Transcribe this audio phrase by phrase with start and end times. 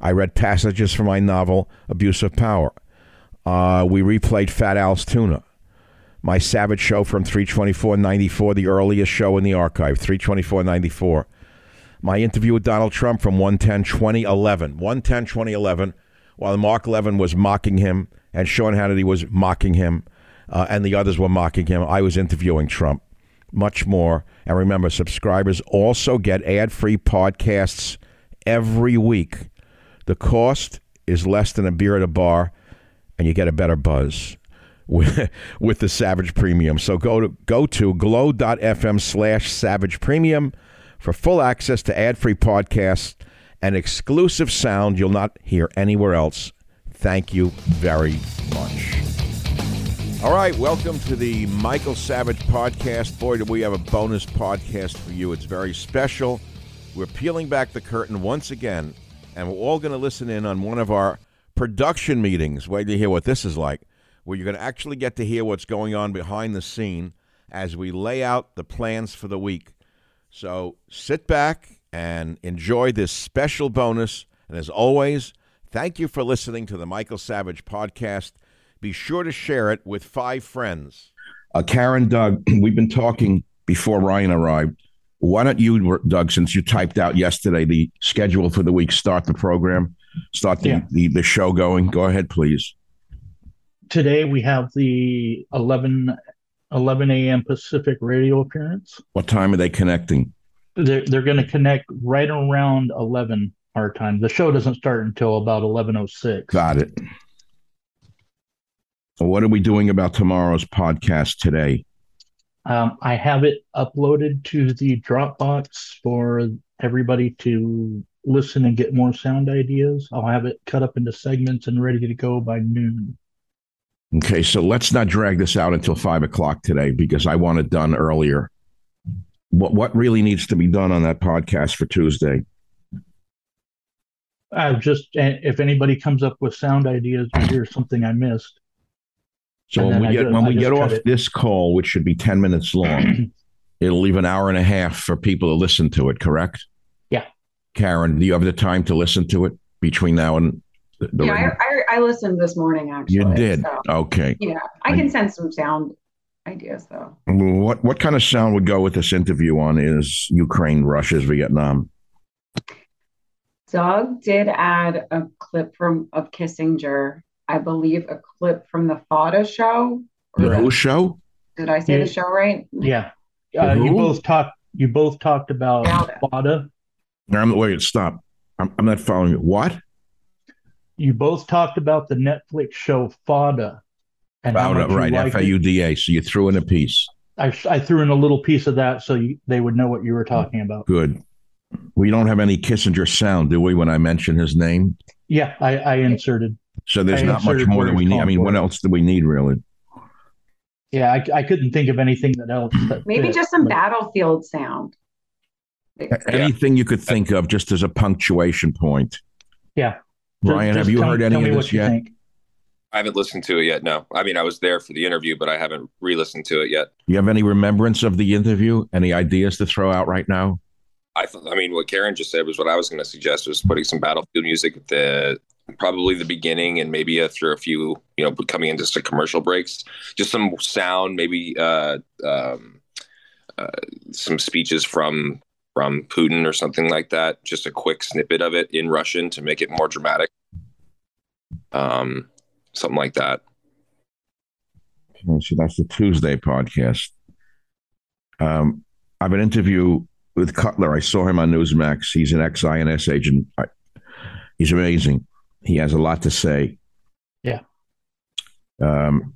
[0.00, 2.72] I read passages from my novel, Abuse of Power.
[3.44, 5.42] Uh, we replayed Fat Al's Tuna.
[6.22, 11.24] My Savage show from 324.94, the earliest show in the archive, 324.94.
[12.02, 14.78] My interview with Donald Trump from 110 2011.
[14.78, 15.94] 110 2011,
[16.36, 20.04] while Mark Levin was mocking him and Sean Hannity was mocking him
[20.48, 23.02] uh, and the others were mocking him, I was interviewing Trump.
[23.52, 24.24] Much more.
[24.46, 27.98] And remember, subscribers also get ad free podcasts
[28.46, 29.49] every week
[30.10, 32.50] the cost is less than a beer at a bar,
[33.16, 34.36] and you get a better buzz
[34.88, 35.30] with,
[35.60, 36.80] with the Savage Premium.
[36.80, 40.52] So go to go to glow.fm slash Savage Premium
[40.98, 43.14] for full access to ad-free podcasts
[43.62, 46.50] and exclusive sound you'll not hear anywhere else.
[46.92, 48.18] Thank you very
[48.52, 48.96] much.
[50.24, 53.16] All right, welcome to the Michael Savage podcast.
[53.20, 55.32] Boy, do we have a bonus podcast for you.
[55.32, 56.40] It's very special.
[56.96, 58.92] We're peeling back the curtain once again,
[59.36, 61.18] and we're all going to listen in on one of our
[61.54, 62.68] production meetings.
[62.68, 63.82] Wait to hear what this is like,
[64.24, 67.12] where you're going to actually get to hear what's going on behind the scene
[67.50, 69.72] as we lay out the plans for the week.
[70.30, 74.26] So sit back and enjoy this special bonus.
[74.48, 75.32] And as always,
[75.70, 78.32] thank you for listening to the Michael Savage podcast.
[78.80, 81.12] Be sure to share it with five friends.
[81.54, 84.80] Uh, Karen, Doug, we've been talking before Ryan arrived.
[85.20, 89.24] Why don't you, Doug, since you typed out yesterday the schedule for the week, start
[89.24, 89.94] the program,
[90.34, 90.82] start the, Yeah.
[90.90, 91.88] the, the show going?
[91.88, 92.74] Go ahead, please.
[93.90, 96.16] Today we have the 11,
[96.72, 97.44] 11 a.m.
[97.44, 98.98] Pacific radio appearance.
[99.12, 100.32] What time are they connecting?
[100.76, 104.20] They're, they're going to connect right around 11 our time.
[104.20, 106.46] The show doesn't start until about 11.06.
[106.46, 106.98] Got it.
[109.18, 111.84] What are we doing about tomorrow's podcast today?
[112.66, 116.48] Um, I have it uploaded to the Dropbox for
[116.80, 120.08] everybody to listen and get more sound ideas.
[120.12, 123.16] I'll have it cut up into segments and ready to go by noon.
[124.16, 127.70] Okay, so let's not drag this out until five o'clock today because I want it
[127.70, 128.50] done earlier.
[129.50, 132.44] What what really needs to be done on that podcast for Tuesday?
[134.52, 138.59] I just, if anybody comes up with sound ideas or here's something I missed,
[139.70, 141.04] So when we I get ju- when we get off it.
[141.04, 143.30] this call, which should be ten minutes long,
[143.80, 146.18] it'll leave an hour and a half for people to listen to it.
[146.20, 146.66] Correct?
[147.10, 147.24] Yeah.
[147.74, 150.60] Karen, do you have the time to listen to it between now and
[150.98, 153.14] the, the Yeah, I, I, I listened this morning actually.
[153.16, 153.62] you did?
[153.62, 154.36] so, Okay.
[154.40, 155.92] yeah, I can send some sound
[156.48, 157.16] ideas though.
[157.26, 161.90] What what kind of sound would go with this interview on is Ukraine, Russia's Vietnam?
[163.70, 169.44] Doug did add a clip from of Kissinger, I believe a clip from the Fada
[169.44, 170.02] show.
[170.36, 171.18] The Who show?
[171.56, 172.04] Did I say Yeah.
[172.04, 172.68] the show right?
[172.72, 173.10] Yeah.
[173.58, 174.56] Uh, you both talked.
[174.74, 176.20] You both talked about Fauda.
[176.30, 176.70] FADA.
[177.32, 178.20] I'm, wait, stop.
[178.60, 179.38] I'm, I'm not following you.
[179.38, 179.76] What?
[180.96, 183.82] You both talked about the Netflix show FADA.
[184.44, 185.44] And how Fauda, right, liked F it.
[185.44, 185.96] A U D A.
[185.96, 187.08] So you threw in a piece.
[187.36, 190.04] I, I threw in a little piece of that so you, they would know what
[190.04, 190.86] you were talking about.
[190.86, 191.20] Good.
[191.96, 194.96] We don't have any Kissinger sound, do we, when I mention his name?
[195.28, 196.56] Yeah, I, I inserted.
[196.86, 198.20] So there's I not much more that we need.
[198.20, 199.62] I mean, what else do we need, really?
[200.92, 202.72] Yeah, I, I couldn't think of anything that else.
[202.88, 204.96] That Maybe fit, just some but- battlefield sound.
[206.28, 209.18] Anything you could think of just as a punctuation point.
[209.76, 209.96] Yeah.
[210.42, 211.88] Brian, Just have you tell- heard any of what this you yet?
[211.90, 212.12] think.
[212.92, 213.82] I haven't listened to it yet.
[213.84, 216.70] No, I mean I was there for the interview, but I haven't re-listened to it
[216.70, 216.88] yet.
[217.06, 218.84] You have any remembrance of the interview?
[218.92, 220.58] Any ideas to throw out right now?
[221.14, 223.46] I, th- I mean, what Karen just said was what I was going to suggest
[223.46, 225.38] was putting some battlefield music at the
[225.78, 229.84] probably the beginning and maybe after a few, you know, coming into some commercial breaks,
[230.16, 232.80] just some sound, maybe uh, um,
[233.58, 233.66] uh,
[234.12, 235.40] some speeches from
[235.74, 237.42] from Putin or something like that.
[237.44, 240.30] Just a quick snippet of it in Russian to make it more dramatic.
[241.72, 242.28] Um,
[242.72, 243.42] something like that.
[245.40, 247.10] So that's the Tuesday podcast.
[248.40, 248.84] Um,
[249.20, 250.94] I have an interview with Cutler.
[250.94, 252.06] I saw him on Newsmax.
[252.12, 253.46] He's an ex INS agent.
[253.58, 253.64] I,
[254.56, 255.26] he's amazing.
[255.62, 256.78] He has a lot to say.
[257.42, 257.60] Yeah.
[258.82, 259.34] Um,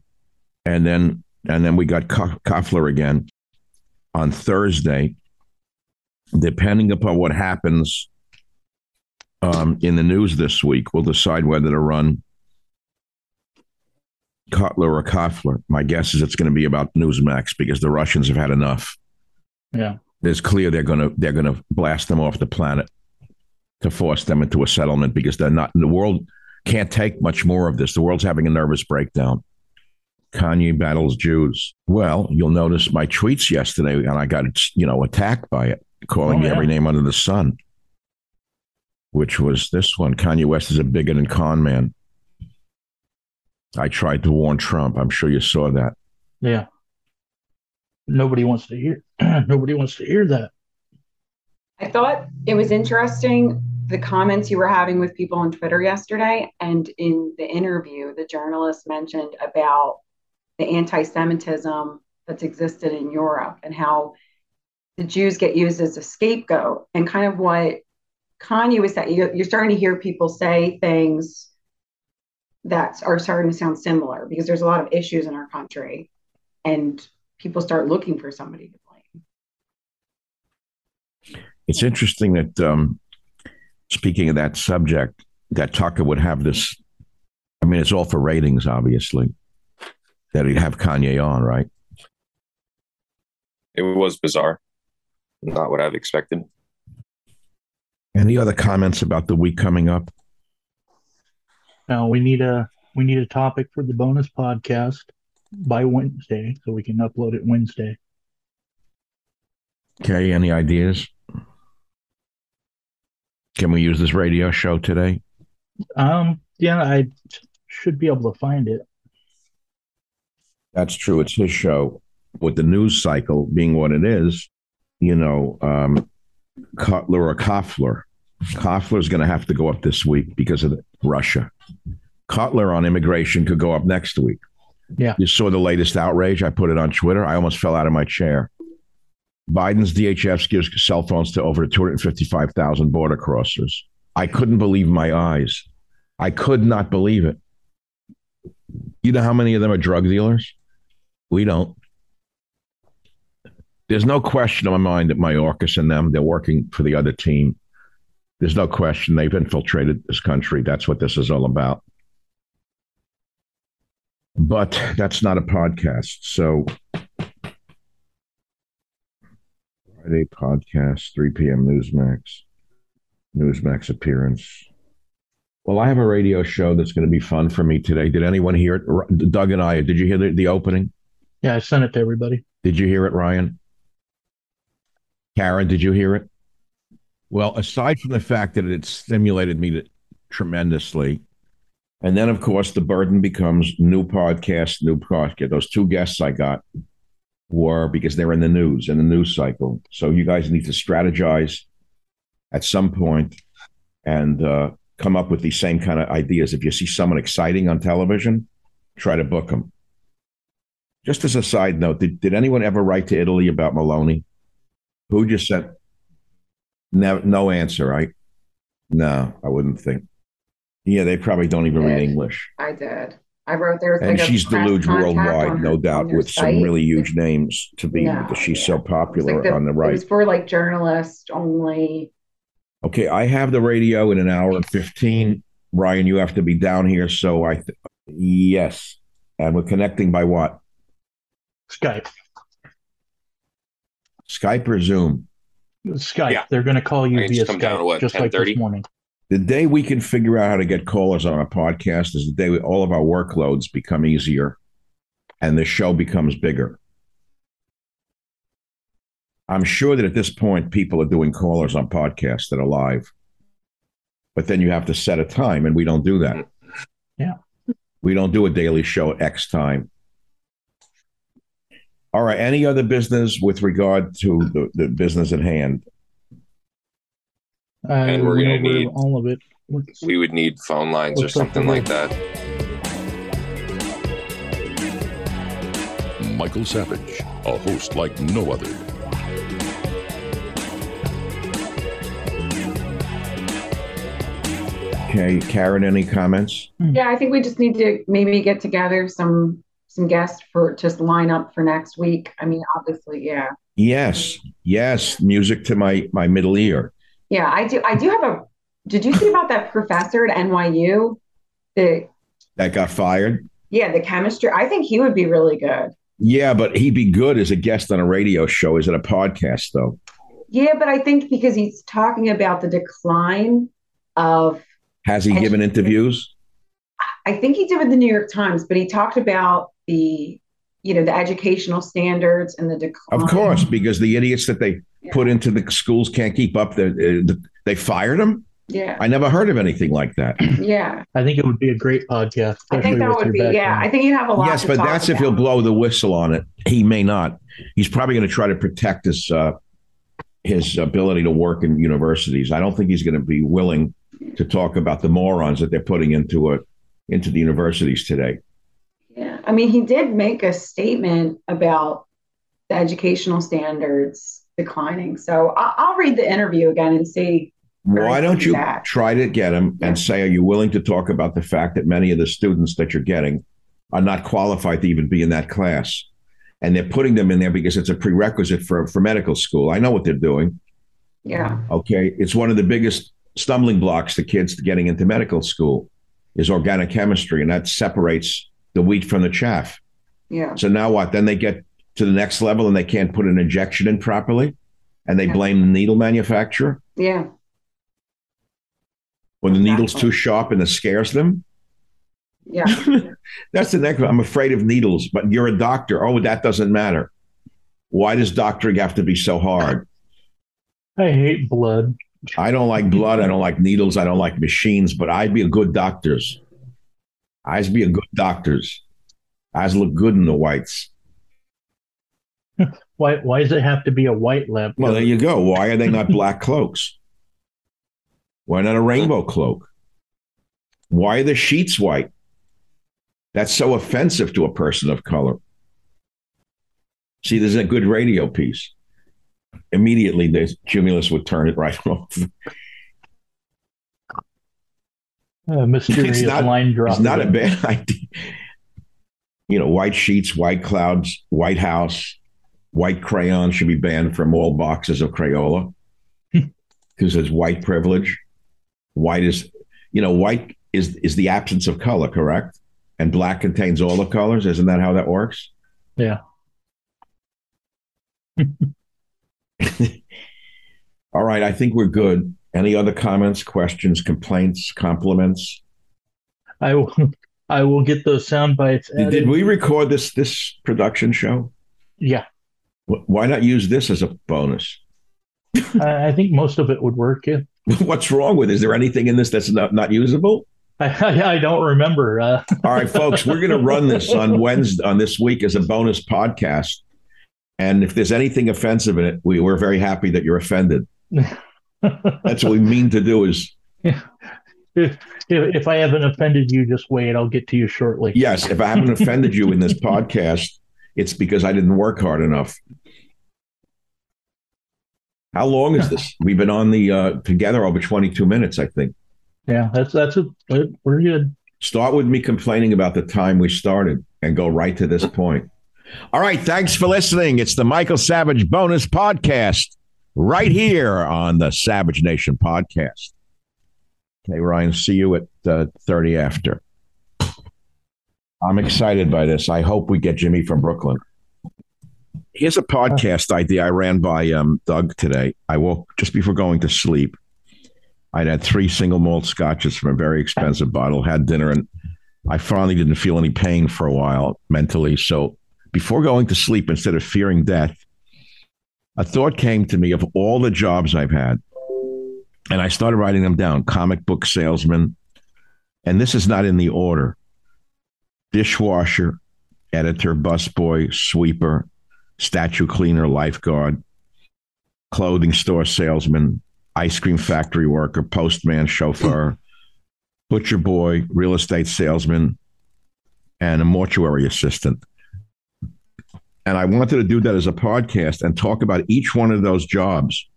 [0.65, 3.29] and then and then we got Ko- Koffler again
[4.15, 5.17] on Thursday.
[6.39, 8.09] Depending upon what happens
[9.43, 12.23] um, in the news this week, we'll decide whether to run
[14.51, 15.63] Cutler or Koffler.
[15.69, 18.97] My guess is it's going to be about Newsmax because the Russians have had enough.
[19.73, 19.97] Yeah.
[20.23, 22.89] It's clear they're going to they're going to blast them off the planet
[23.81, 25.71] to force them into a settlement because they're not.
[25.75, 26.27] The world
[26.65, 27.95] can't take much more of this.
[27.95, 29.43] The world's having a nervous breakdown.
[30.33, 31.75] Kanye battles Jews.
[31.87, 36.39] Well, you'll notice my tweets yesterday, and I got you know attacked by it, calling
[36.39, 36.53] Oh, me yeah.
[36.53, 37.57] every name under the sun.
[39.13, 40.15] Which was this one?
[40.15, 41.95] Kanye West is a bigot and con man.
[43.77, 44.97] I tried to warn Trump.
[44.97, 45.95] I'm sure you saw that.
[46.41, 46.67] Yeah.
[48.09, 49.03] Nobody wants to hear.
[49.21, 50.51] nobody wants to hear that.
[51.81, 56.51] I thought it was interesting the comments you were having with people on Twitter yesterday.
[56.61, 60.01] And in the interview, the journalist mentioned about
[60.59, 64.15] the anti Semitism that's existed in Europe and how
[64.97, 67.81] the Jews get used as a scapegoat and kind of what
[68.41, 69.15] Kanye was saying.
[69.15, 71.51] You're, starting to hear people say things
[72.65, 76.11] that are starting to sound similar because there's a lot of issues in our country
[76.65, 77.07] and
[77.39, 78.84] people start looking for somebody to.
[81.67, 83.01] It's interesting that, um,
[83.91, 86.75] speaking of that subject, that Tucker would have this.
[87.63, 89.35] I mean, it's all for ratings, obviously.
[90.35, 91.69] that he'd have Kanye on, right?
[93.75, 94.61] It was bizarre.
[95.43, 96.43] Not what I've expected.
[98.17, 100.11] Any other comments about the week coming up?
[101.89, 105.03] Now we need a we need a topic for the bonus podcast
[105.53, 107.99] by Wednesday, so we can upload it Wednesday.
[110.01, 111.07] Okay, any ideas?
[113.57, 115.23] Can we use this radio show today?
[115.97, 117.09] Um, yeah, I
[117.67, 118.83] should be able to find it.
[120.73, 121.21] That's true.
[121.21, 122.01] It's his show.
[122.41, 124.51] With the news cycle being what it is,
[124.99, 126.11] you know, um,
[126.77, 128.03] Cutler or Koffler.
[128.55, 131.51] Koffler's going to have to go up this week because of the, Russia.
[132.29, 134.39] Cutler on immigration could go up next week.
[134.97, 135.15] Yeah.
[135.19, 136.43] You saw the latest outrage.
[136.43, 137.25] I put it on Twitter.
[137.25, 138.51] I almost fell out of my chair.
[139.51, 143.73] Biden's DHS gives cell phones to over 255,000 border crossers.
[144.17, 145.65] I couldn't believe my eyes.
[146.19, 147.39] I could not believe it.
[149.03, 150.55] You know how many of them are drug dealers?
[151.31, 151.77] We don't.
[153.89, 157.13] There's no question in my mind that Mayorkas and them, they're working for the other
[157.13, 157.59] team.
[158.41, 160.63] There's no question they've infiltrated this country.
[160.63, 161.83] That's what this is all about.
[164.37, 166.19] But that's not a podcast.
[166.23, 166.67] So,
[170.05, 171.67] Friday podcast, 3 p.m.
[171.67, 172.41] Newsmax,
[173.37, 174.65] Newsmax appearance.
[175.65, 178.11] Well, I have a radio show that's going to be fun for me today.
[178.11, 179.31] Did anyone hear it?
[179.31, 180.93] Doug and I, did you hear the, the opening?
[181.41, 182.45] Yeah, I sent it to everybody.
[182.63, 183.59] Did you hear it, Ryan?
[185.37, 186.29] Karen, did you hear it?
[187.31, 189.85] Well, aside from the fact that it stimulated me to,
[190.29, 191.23] tremendously,
[192.03, 195.51] and then of course the burden becomes new podcast, new podcast.
[195.51, 196.63] Those two guests I got
[197.49, 199.81] were because they're in the news in the news cycle.
[199.91, 201.61] So you guys need to strategize
[202.53, 203.41] at some point
[204.05, 206.55] and uh, come up with these same kind of ideas.
[206.55, 208.49] If you see someone exciting on television,
[208.97, 209.73] try to book them.
[211.05, 214.25] Just as a side note, did, did anyone ever write to Italy about Meloni?
[215.11, 215.73] Who just said
[216.93, 218.11] no, no answer, right?
[218.89, 220.05] No, I wouldn't think.
[220.85, 222.51] Yeah, they probably don't even read English.
[222.59, 223.19] I did.
[223.47, 226.31] I wrote there was And like she's deluged worldwide, on no doubt, on their with
[226.31, 228.77] some really huge names to be No, because she's yeah.
[228.77, 229.93] so popular like the- on the It right.
[229.93, 232.11] was for like journalists only.
[232.85, 235.43] Okay, I have the radio in an hour and 15.
[235.73, 237.09] Ryan, you have to be down here.
[237.09, 238.99] So I, th- yes.
[239.39, 240.59] And we're connecting by what?
[241.71, 242.07] Skype.
[244.29, 245.29] Skype or Zoom?
[245.87, 246.31] Skype.
[246.33, 246.45] Yeah.
[246.51, 248.57] They're going to call you I can via down Skype, at what, just like this
[248.57, 248.85] morning.
[249.31, 252.33] The day we can figure out how to get callers on a podcast is the
[252.33, 254.59] day we, all of our workloads become easier
[255.41, 256.79] and the show becomes bigger.
[259.49, 263.13] I'm sure that at this point, people are doing callers on podcasts that are live.
[264.35, 266.47] But then you have to set a time, and we don't do that.
[267.19, 267.35] Yeah.
[268.03, 269.91] We don't do a daily show at X time.
[272.13, 272.39] All right.
[272.39, 275.85] Any other business with regard to the, the business at hand?
[277.89, 279.39] I And we're went gonna need- all of it.
[279.69, 282.11] Let's- We would need phone lines or something like that.
[286.37, 288.69] Michael Savage, a host like no other.
[295.11, 295.39] Okay.
[295.41, 296.71] Karen, any comments?
[296.81, 300.99] Yeah, I think we just need to maybe get together some some guests for just
[301.01, 302.33] line up for next week.
[302.41, 303.51] I mean, obviously, yeah.
[303.77, 306.93] Yes, yes, music to my my middle ear.
[307.35, 308.43] Yeah, I do I do have a
[308.87, 311.17] did you see about that professor at NYU?
[311.75, 312.07] The
[312.55, 313.49] That got fired.
[313.71, 314.51] yeah, the chemistry.
[314.55, 315.91] I think he would be really good.
[316.21, 318.77] Yeah, but he'd be good as a guest on a radio show.
[318.77, 319.99] Is it a podcast though?
[320.49, 323.69] Yeah, but I think because he's talking about the decline
[324.15, 324.63] of
[325.05, 326.33] Has he given interviews?
[327.27, 330.39] I think he did with the New York Times, but he talked about the
[330.85, 333.21] you know the educational standards and the decline.
[333.21, 334.83] Of course, because the idiots that they
[335.13, 336.75] put into the schools can't keep up.
[336.75, 336.93] The, uh,
[337.27, 338.45] the, they fired him.
[338.67, 340.37] Yeah, I never heard of anything like that.
[340.59, 341.05] yeah.
[341.15, 342.57] I think it would be a great podcast.
[342.71, 343.79] I think that would your be yeah.
[343.79, 344.47] I think you'd have a lot.
[344.47, 346.45] yes, to but talk that's if he'll blow the whistle on it.
[346.67, 347.39] He may not.
[347.77, 349.53] He's probably going to try to protect his uh,
[350.45, 352.53] his ability to work in universities.
[352.53, 353.93] I don't think he's going to be willing
[354.37, 356.59] to talk about the morons that they're putting into a
[357.11, 358.39] into the universities today.
[359.15, 362.07] Yeah, I mean, he did make a statement about
[362.71, 365.17] the educational standards declining.
[365.17, 367.53] So I- I'll read the interview again and see.
[367.83, 368.85] Why don't you feedback.
[368.85, 371.87] try to get him and say, are you willing to talk about the fact that
[371.87, 373.45] many of the students that you're getting
[373.93, 376.03] are not qualified to even be in that class?
[376.63, 379.71] And they're putting them in there because it's a prerequisite for, for medical school.
[379.71, 380.59] I know what they're doing.
[381.25, 382.15] Yeah, Okay.
[382.19, 385.91] It's one of the biggest stumbling blocks to kids getting into medical school
[386.37, 389.79] is organic chemistry, and that separates the wheat from the chaff.
[390.31, 390.55] Yeah.
[390.55, 391.13] So now what?
[391.13, 391.65] Then they get
[391.97, 394.57] to the next level and they can't put an injection in properly,
[395.07, 395.33] and they Yeah.
[395.33, 397.27] blame the needle manufacturer Yeah.
[399.41, 401.45] when the needle's too sharp and it scares them.
[402.47, 402.65] Yeah.
[403.53, 404.09] That's the next one.
[404.11, 406.05] I'm afraid of needles, but you're a doctor.
[406.05, 407.11] Oh, that doesn't matter.
[407.91, 409.87] Why does doctoring have to be so hard?
[410.99, 411.97] I hate blood.
[412.39, 413.21] I don't like blood.
[413.21, 413.97] I don't like needles.
[413.97, 416.41] I don't like machines, but I'd be a good doctors.
[417.45, 418.83] I'd be a good doctors.
[419.55, 420.91] I'd look good in the whites.
[422.97, 423.17] Why?
[423.17, 424.73] Why does it have to be a white lab?
[424.77, 425.41] Well, there you go.
[425.41, 426.99] Why are they not black cloaks?
[428.47, 429.69] Why not a rainbow cloak?
[430.89, 432.11] Why are the sheets white?
[433.33, 435.37] That's so offensive to a person of color.
[437.25, 438.73] See, there's a good radio piece.
[439.73, 442.17] Immediately, the Cumulus would turn it right off.
[445.47, 446.93] Uh, mysterious It's not- line drop.
[446.93, 447.97] It's not a bad idea.
[449.49, 452.19] You know, white sheets, white clouds, White House,
[452.75, 455.73] white crayon should be banned from all boxes of Crayola
[456.33, 458.19] because it's white privilege.
[458.95, 459.51] White is,
[459.93, 462.59] you know, white is is the absence of color, correct?
[462.99, 464.45] And black contains all the colors.
[464.45, 465.51] Isn't that how that works?
[465.97, 466.19] Yeah.
[471.13, 472.35] All right, I think we're good.
[472.53, 475.63] Any other comments, questions, complaints, compliments?
[476.61, 476.93] I will.
[477.49, 478.89] I will get those sound bites.
[478.89, 479.11] Did, added.
[479.11, 481.53] did we record this this production show?
[481.99, 482.25] Yeah,
[482.87, 484.79] Why not use this as a bonus?
[485.81, 487.27] I, think most of it would work.
[487.27, 487.41] Yeah.
[487.79, 488.51] What's wrong with?
[488.51, 488.55] it?
[488.55, 490.47] Is there anything in this that's not, not usable?
[490.81, 492.21] I, I, don't remember.
[492.21, 495.55] Uh, All right, folks, we're going to run this on Wednesday on this week as
[495.55, 496.81] a bonus podcast.
[497.59, 500.87] And if there's anything offensive in it, we, we're very happy that you're offended.
[501.81, 503.25] That's what we mean to do.
[503.25, 504.99] Is if,
[505.29, 507.15] if I haven't offended you, just wait.
[507.15, 508.13] I'll get to you shortly.
[508.17, 510.59] yes, if I haven't offended you in this podcast,
[510.97, 512.57] it's because I didn't work hard enough.
[515.35, 516.15] How long is this?
[516.21, 518.95] We've been on the uh, together over 22 minutes, I think.
[519.47, 520.71] Yeah, that's that's it.
[520.85, 521.35] We're good.
[521.61, 525.51] Start with me complaining about the time we started and go right to this point.
[526.13, 526.41] All right.
[526.41, 527.39] Thanks for listening.
[527.39, 529.77] It's the Michael Savage bonus podcast
[530.15, 533.13] right here on the Savage Nation podcast.
[534.29, 536.63] Okay, Ryan, see you at uh, 30 after.
[538.43, 539.49] I'm excited by this.
[539.49, 540.97] I hope we get Jimmy from Brooklyn.
[542.37, 545.37] Here's a podcast idea I ran by um, Doug today.
[545.49, 547.17] I woke just before going to sleep.
[548.13, 551.69] I'd had three single malt scotches from a very expensive bottle, had dinner, and
[552.29, 554.97] I finally didn't feel any pain for a while mentally.
[554.97, 555.37] So
[555.71, 557.77] before going to sleep, instead of fearing death,
[558.97, 561.41] a thought came to me of all the jobs I've had.
[562.51, 564.97] And I started writing them down comic book salesman.
[565.85, 567.17] And this is not in the order
[568.33, 569.21] dishwasher,
[569.73, 571.69] editor, busboy, sweeper,
[572.19, 573.83] statue cleaner, lifeguard,
[574.91, 576.41] clothing store salesman,
[576.77, 579.37] ice cream factory worker, postman, chauffeur,
[580.31, 582.39] butcher boy, real estate salesman,
[583.41, 584.83] and a mortuary assistant.
[586.47, 589.43] And I wanted to do that as a podcast and talk about each one of
[589.43, 590.29] those jobs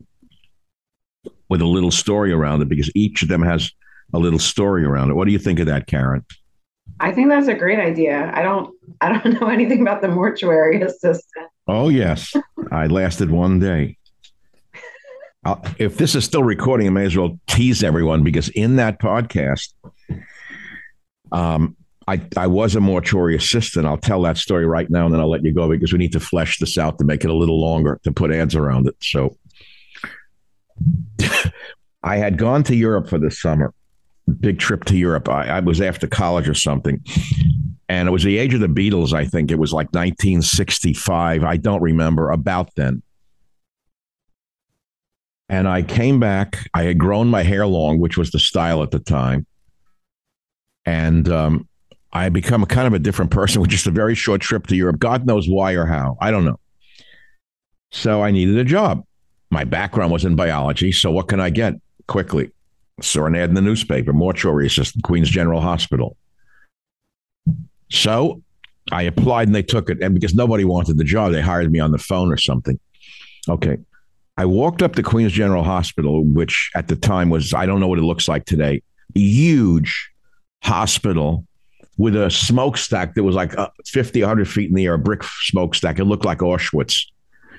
[1.49, 3.71] with a little story around it because each of them has
[4.13, 5.15] a little story around it.
[5.15, 6.25] What do you think of that, Karen?
[6.99, 8.31] I think that's a great idea.
[8.33, 11.47] I don't I don't know anything about the mortuary assistant.
[11.67, 12.34] Oh, yes.
[12.71, 13.97] I lasted one day.
[15.43, 18.99] I'll, if this is still recording, I may as well tease everyone because in that
[18.99, 19.73] podcast,
[21.32, 21.75] um,
[22.08, 23.86] I, I was a mortuary assistant.
[23.86, 26.13] I'll tell that story right now and then I'll let you go because we need
[26.13, 28.95] to flesh this out to make it a little longer to put ads around it.
[29.01, 29.38] So
[32.03, 33.73] I had gone to Europe for the summer,
[34.39, 35.27] big trip to Europe.
[35.27, 37.03] I, I was after college or something.
[37.89, 39.50] And it was the age of the Beatles, I think.
[39.50, 41.43] It was like 1965.
[41.43, 43.02] I don't remember about then.
[45.50, 46.67] And I came back.
[46.73, 49.45] I had grown my hair long, which was the style at the time.
[50.86, 51.67] And um,
[52.12, 54.67] I had become a kind of a different person with just a very short trip
[54.67, 55.00] to Europe.
[55.00, 56.17] God knows why or how.
[56.19, 56.60] I don't know.
[57.91, 59.06] So I needed a job.
[59.50, 60.91] My background was in biology.
[60.91, 61.76] So what can I get
[62.08, 62.52] quickly?
[63.02, 66.17] Saw an ad in the newspaper, mortuary assistant, Queens General Hospital.
[67.91, 68.41] So
[68.91, 70.02] I applied and they took it.
[70.02, 72.80] And because nobody wanted the job, they hired me on the phone or something.
[73.50, 73.78] Okay.
[74.38, 77.88] I walked up to Queens General Hospital, which at the time was, I don't know
[77.88, 78.84] what it looks like today,
[79.15, 80.12] huge
[80.63, 81.45] hospital
[81.97, 85.23] with a smokestack that was like uh, 50, 100 feet in the air, a brick
[85.23, 85.97] smokestack.
[85.97, 87.08] It looked like Auschwitz.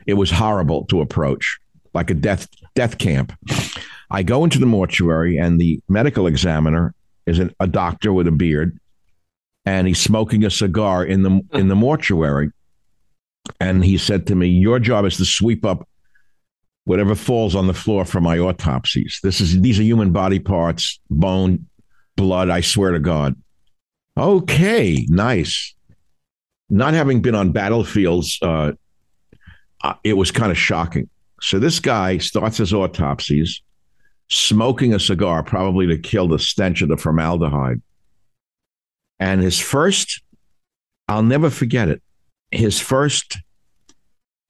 [0.07, 1.59] It was horrible to approach,
[1.95, 3.33] like a death death camp.
[4.11, 6.95] I go into the mortuary, and the medical examiner
[7.27, 8.79] is an, a doctor with a beard
[9.69, 12.51] and he's smoking a cigar in the in the mortuary.
[13.61, 15.87] And he said to me, "Your job is to sweep up
[16.85, 19.21] whatever falls on the floor for my autopsies.
[19.23, 21.67] This is these are human body parts, bone,
[22.17, 22.49] blood.
[22.49, 23.37] I swear to God."
[24.17, 25.75] Okay, nice.
[26.71, 28.73] Not having been on battlefields, uh,
[29.85, 31.11] uh, it was kind of shocking.
[31.43, 33.61] So this guy starts his autopsies,
[34.29, 37.83] smoking a cigar, probably to kill the stench of the formaldehyde.
[39.21, 40.23] And his first,
[41.09, 42.03] I'll never forget it.
[42.51, 43.39] His first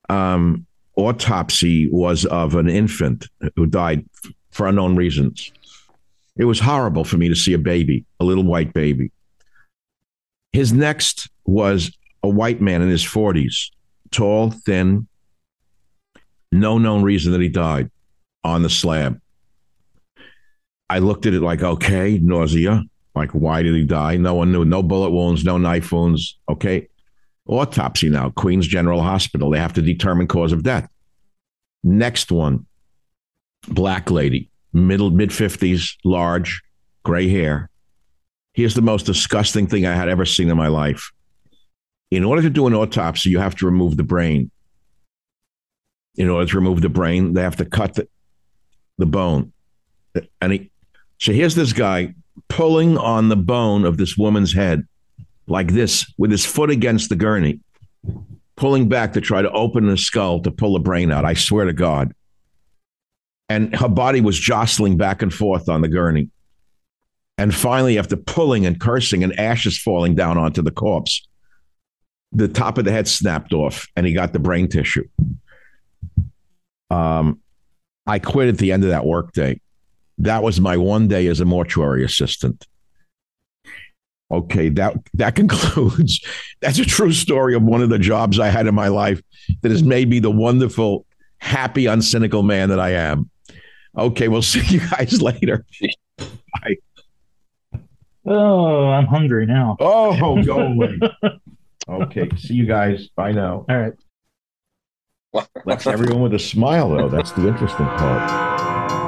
[0.08, 4.04] um, autopsy was of an infant who died
[4.50, 5.52] for unknown reasons.
[6.36, 9.10] It was horrible for me to see a baby, a little white baby.
[10.52, 13.70] His next was a white man in his 40s,
[14.10, 15.08] tall, thin,
[16.52, 17.90] no known reason that he died
[18.44, 19.20] on the slab.
[20.90, 22.82] I looked at it like, okay, nausea.
[23.18, 24.16] Like, why did he die?
[24.16, 24.64] No one knew.
[24.64, 26.38] No bullet wounds, no knife wounds.
[26.48, 26.88] Okay.
[27.46, 29.50] Autopsy now, Queens General Hospital.
[29.50, 30.88] They have to determine cause of death.
[31.82, 32.66] Next one,
[33.68, 36.62] black lady, middle, mid 50s, large,
[37.04, 37.70] gray hair.
[38.52, 41.10] Here's the most disgusting thing I had ever seen in my life.
[42.10, 44.50] In order to do an autopsy, you have to remove the brain.
[46.16, 48.08] In order to remove the brain, they have to cut the,
[48.98, 49.52] the bone.
[50.40, 50.70] And he,
[51.18, 52.14] so here's this guy
[52.48, 54.86] pulling on the bone of this woman's head
[55.46, 57.60] like this with his foot against the gurney,
[58.56, 61.24] pulling back to try to open the skull to pull the brain out.
[61.24, 62.12] I swear to God.
[63.48, 66.28] And her body was jostling back and forth on the gurney.
[67.38, 71.26] And finally, after pulling and cursing and ashes falling down onto the corpse,
[72.32, 75.08] the top of the head snapped off and he got the brain tissue.
[76.90, 77.40] Um,
[78.06, 79.60] I quit at the end of that workday.
[80.18, 82.66] That was my one day as a mortuary assistant.
[84.30, 86.20] Okay, that that concludes.
[86.60, 89.22] That's a true story of one of the jobs I had in my life
[89.62, 91.06] that has made me the wonderful,
[91.38, 93.30] happy, uncynical man that I am.
[93.96, 95.64] Okay, we'll see you guys later.
[96.18, 96.76] Bye.
[98.26, 99.76] Oh, I'm hungry now.
[99.80, 100.98] Oh, go away.
[101.88, 103.08] okay, see you guys.
[103.16, 103.64] Bye now.
[103.68, 103.92] All right.
[105.64, 107.08] That's everyone with a smile, though.
[107.08, 109.07] That's the interesting part.